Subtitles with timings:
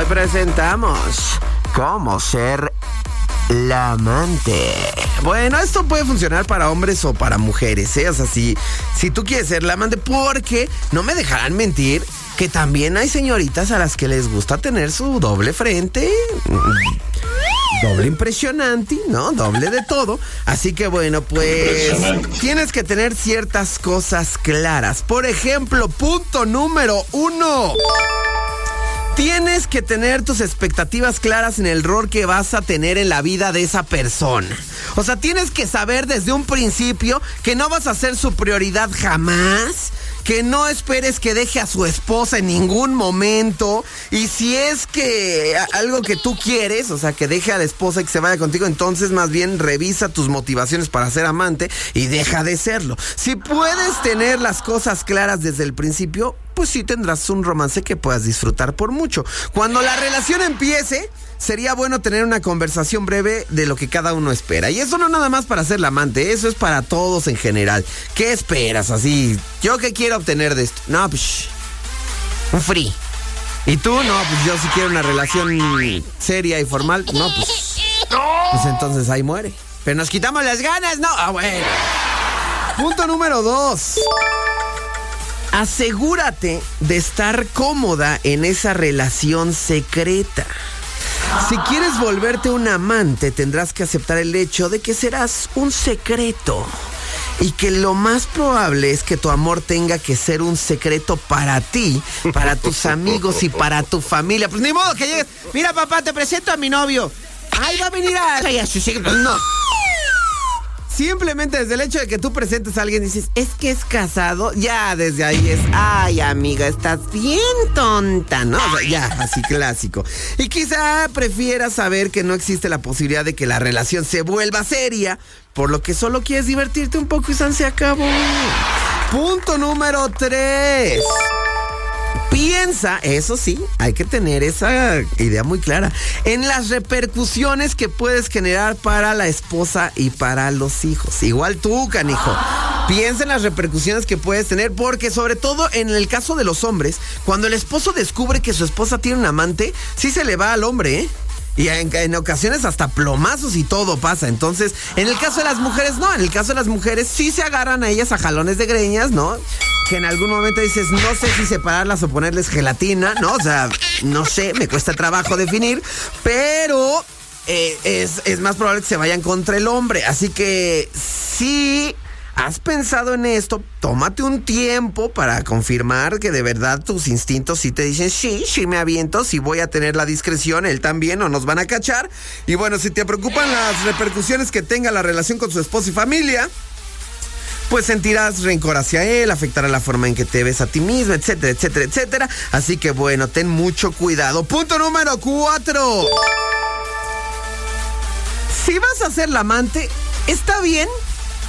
[0.00, 0.98] Hoy presentamos
[1.74, 2.72] cómo ser
[3.50, 4.72] la amante.
[5.22, 8.08] Bueno, esto puede funcionar para hombres o para mujeres, ¿eh?
[8.08, 8.56] O sea, si,
[8.96, 12.02] si tú quieres ser la amante, porque no me dejarán mentir
[12.38, 16.10] que también hay señoritas a las que les gusta tener su doble frente.
[17.82, 19.32] Doble impresionante, ¿no?
[19.32, 20.18] Doble de todo.
[20.46, 21.92] Así que bueno, pues
[22.40, 25.02] tienes que tener ciertas cosas claras.
[25.02, 27.74] Por ejemplo, punto número uno.
[29.20, 33.20] Tienes que tener tus expectativas claras en el rol que vas a tener en la
[33.20, 34.48] vida de esa persona.
[34.96, 38.88] O sea, tienes que saber desde un principio que no vas a ser su prioridad
[38.90, 39.92] jamás,
[40.30, 43.84] que no esperes que deje a su esposa en ningún momento.
[44.12, 48.00] Y si es que algo que tú quieres, o sea, que deje a la esposa
[48.00, 52.06] y que se vaya contigo, entonces más bien revisa tus motivaciones para ser amante y
[52.06, 52.96] deja de serlo.
[53.16, 57.96] Si puedes tener las cosas claras desde el principio, pues sí tendrás un romance que
[57.96, 59.24] puedas disfrutar por mucho.
[59.52, 64.30] Cuando la relación empiece, sería bueno tener una conversación breve de lo que cada uno
[64.30, 64.70] espera.
[64.70, 67.84] Y eso no nada más para ser la amante, eso es para todos en general.
[68.14, 69.36] ¿Qué esperas así?
[69.62, 70.80] ¿Yo qué quiero obtener de esto?
[70.86, 71.46] No, pues
[72.52, 72.92] un free.
[73.66, 73.90] ¿Y tú?
[73.90, 77.04] No, pues yo sí quiero una relación seria y formal.
[77.12, 77.76] No, pues.
[78.52, 79.52] Pues entonces ahí muere.
[79.84, 81.08] Pero nos quitamos las ganas, ¿no?
[81.10, 81.66] Ah, bueno.
[82.76, 84.00] Punto número dos.
[85.52, 90.46] Asegúrate de estar cómoda en esa relación secreta.
[91.48, 96.66] Si quieres volverte un amante, tendrás que aceptar el hecho de que serás un secreto.
[97.40, 101.60] Y que lo más probable es que tu amor tenga que ser un secreto para
[101.60, 102.02] ti,
[102.34, 104.48] para tus amigos y para tu familia.
[104.48, 105.26] Pues ni modo que llegues.
[105.54, 107.10] Mira, papá, te presento a mi novio.
[107.58, 108.40] Ay, va a venir a.
[109.12, 109.36] No.
[111.00, 113.86] Simplemente desde el hecho de que tú presentes a alguien y dices, es que es
[113.86, 117.40] casado, ya desde ahí es, ay amiga, estás bien
[117.74, 118.58] tonta, ¿no?
[118.86, 120.04] ya, así clásico.
[120.36, 124.62] Y quizá prefieras saber que no existe la posibilidad de que la relación se vuelva
[124.62, 125.18] seria,
[125.54, 128.06] por lo que solo quieres divertirte un poco y se acabó.
[129.10, 131.02] Punto número 3.
[132.30, 135.92] Piensa, eso sí, hay que tener esa idea muy clara,
[136.24, 141.22] en las repercusiones que puedes generar para la esposa y para los hijos.
[141.22, 142.36] Igual tú, canijo.
[142.86, 146.64] Piensa en las repercusiones que puedes tener, porque sobre todo en el caso de los
[146.64, 150.52] hombres, cuando el esposo descubre que su esposa tiene un amante, sí se le va
[150.52, 151.08] al hombre, ¿eh?
[151.56, 154.28] Y en, ocasiones hasta plomazos y todo pasa.
[154.28, 156.12] Entonces, en el caso de las mujeres, no.
[156.14, 159.10] En el caso de las mujeres, sí se agarran a ellas a jalones de greñas,
[159.10, 159.36] ¿no?
[159.90, 163.32] Que en algún momento dices, no sé si separarlas o ponerles gelatina, ¿no?
[163.34, 163.68] O sea,
[164.04, 165.82] no sé, me cuesta trabajo definir.
[166.22, 167.04] Pero
[167.48, 170.04] eh, es, es más probable que se vayan contra el hombre.
[170.04, 171.96] Así que sí
[172.42, 173.62] ¿Has pensado en esto?
[173.80, 178.66] Tómate un tiempo para confirmar que de verdad tus instintos sí te dicen, sí, sí
[178.66, 182.08] me aviento, sí voy a tener la discreción, él también, o nos van a cachar.
[182.46, 185.92] Y bueno, si te preocupan las repercusiones que tenga la relación con su esposo y
[185.92, 186.48] familia,
[187.70, 191.14] pues sentirás rencor hacia él, afectará la forma en que te ves a ti mismo,
[191.14, 192.28] etcétera, etcétera, etcétera.
[192.50, 194.42] Así que bueno, ten mucho cuidado.
[194.42, 196.04] Punto número cuatro.
[198.66, 199.88] Si vas a ser la amante,
[200.26, 200.88] está bien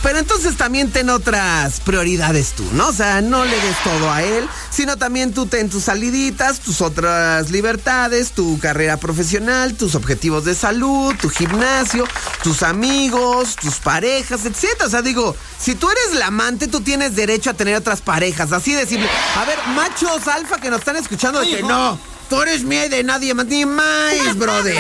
[0.04, 2.90] pero entonces también ten otras prioridades tú, ¿no?
[2.90, 6.82] O sea, no le des todo a él, sino también tú ten tus saliditas, tus
[6.82, 12.08] otras libertades, tu carrera profesional, tus objetivos de salud, tu gimnasio,
[12.44, 14.84] tus amigos, tus parejas, etc.
[14.86, 18.52] O sea, digo, si tú eres la amante, tú tienes derecho a tener otras parejas,
[18.52, 19.10] así de simple.
[19.38, 22.90] A ver, machos alfa que nos están escuchando, de que no Tú eres mía y
[22.90, 24.78] de nadie más, ni más, brother.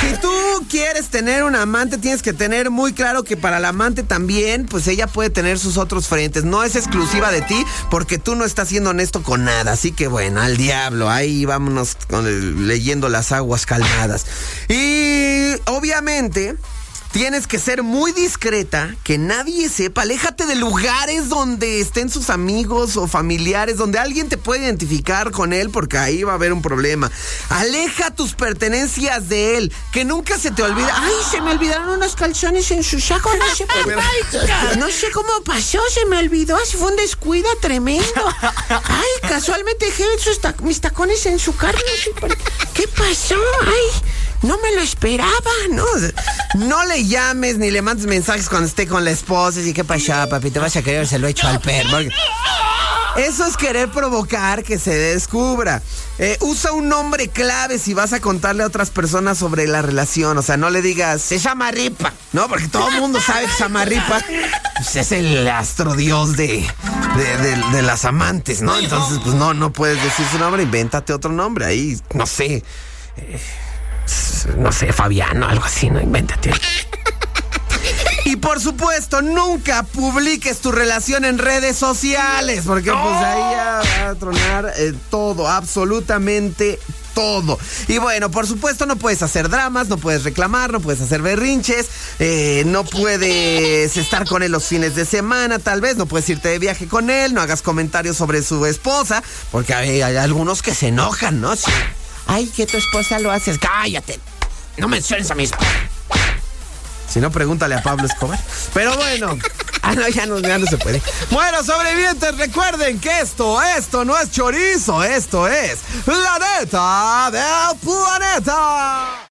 [0.00, 0.30] Si tú
[0.70, 4.86] quieres tener un amante, tienes que tener muy claro que para la amante también, pues
[4.86, 6.44] ella puede tener sus otros frentes.
[6.44, 9.72] No es exclusiva de ti porque tú no estás siendo honesto con nada.
[9.72, 11.10] Así que bueno, al diablo.
[11.10, 14.26] Ahí vámonos leyendo las aguas calmadas.
[14.68, 16.54] Y obviamente
[17.14, 20.02] Tienes que ser muy discreta, que nadie sepa.
[20.02, 25.52] Aléjate de lugares donde estén sus amigos o familiares, donde alguien te puede identificar con
[25.52, 27.08] él, porque ahí va a haber un problema.
[27.50, 30.90] Aleja tus pertenencias de él, que nunca se te olvide.
[30.92, 33.30] Ay, se me olvidaron unos calzones en su saco.
[33.32, 33.64] No sé,
[34.76, 36.56] no sé cómo pasó, se me olvidó.
[36.56, 38.24] Así fue un descuido tremendo.
[38.68, 40.04] Ay, casualmente dejé
[40.62, 41.80] mis tacones en su carne.
[42.74, 43.36] ¿Qué pasó?
[44.44, 45.30] No me lo esperaba,
[45.70, 45.86] ¿no?
[46.56, 49.62] No le llames ni le mandes mensajes cuando esté con la esposa.
[49.62, 51.98] Y qué pasa, papi, te vas a querer, se lo he hecho al perro.
[53.16, 55.80] Eso es querer provocar que se descubra.
[56.18, 60.36] Eh, usa un nombre clave si vas a contarle a otras personas sobre la relación.
[60.36, 62.46] O sea, no le digas, se llama Ripa, ¿no?
[62.46, 64.20] Porque todo el mundo sabe que se llama Ripa.
[64.76, 66.66] Pues es el astrodios de,
[67.16, 68.76] de, de las amantes, ¿no?
[68.76, 71.64] Entonces, pues no, no puedes decir su nombre, invéntate otro nombre.
[71.64, 72.62] Ahí, no sé
[73.16, 73.40] eh,
[74.58, 76.00] no sé, Fabiano, algo así, ¿no?
[76.00, 76.52] Invéntate.
[78.26, 84.08] Y por supuesto, nunca publiques tu relación en redes sociales, porque pues ahí ya va
[84.08, 86.78] a tronar eh, todo, absolutamente
[87.14, 87.58] todo.
[87.86, 91.86] Y bueno, por supuesto no puedes hacer dramas, no puedes reclamar, no puedes hacer berrinches,
[92.18, 96.48] eh, no puedes estar con él los fines de semana, tal vez, no puedes irte
[96.48, 99.22] de viaje con él, no hagas comentarios sobre su esposa,
[99.52, 101.54] porque hay, hay algunos que se enojan, ¿no?
[101.56, 101.70] Sí.
[102.26, 104.18] Ay, que tu esposa lo haces, cállate,
[104.78, 105.70] no menciones a mi esposa.
[107.12, 108.38] Si no, pregúntale a Pablo Escobar.
[108.72, 109.38] Pero bueno.
[109.86, 111.02] Ah, no, ya no, ya no se puede.
[111.28, 119.20] Bueno, sobrevivientes, recuerden que esto, esto no es chorizo, esto es la neta del planeta.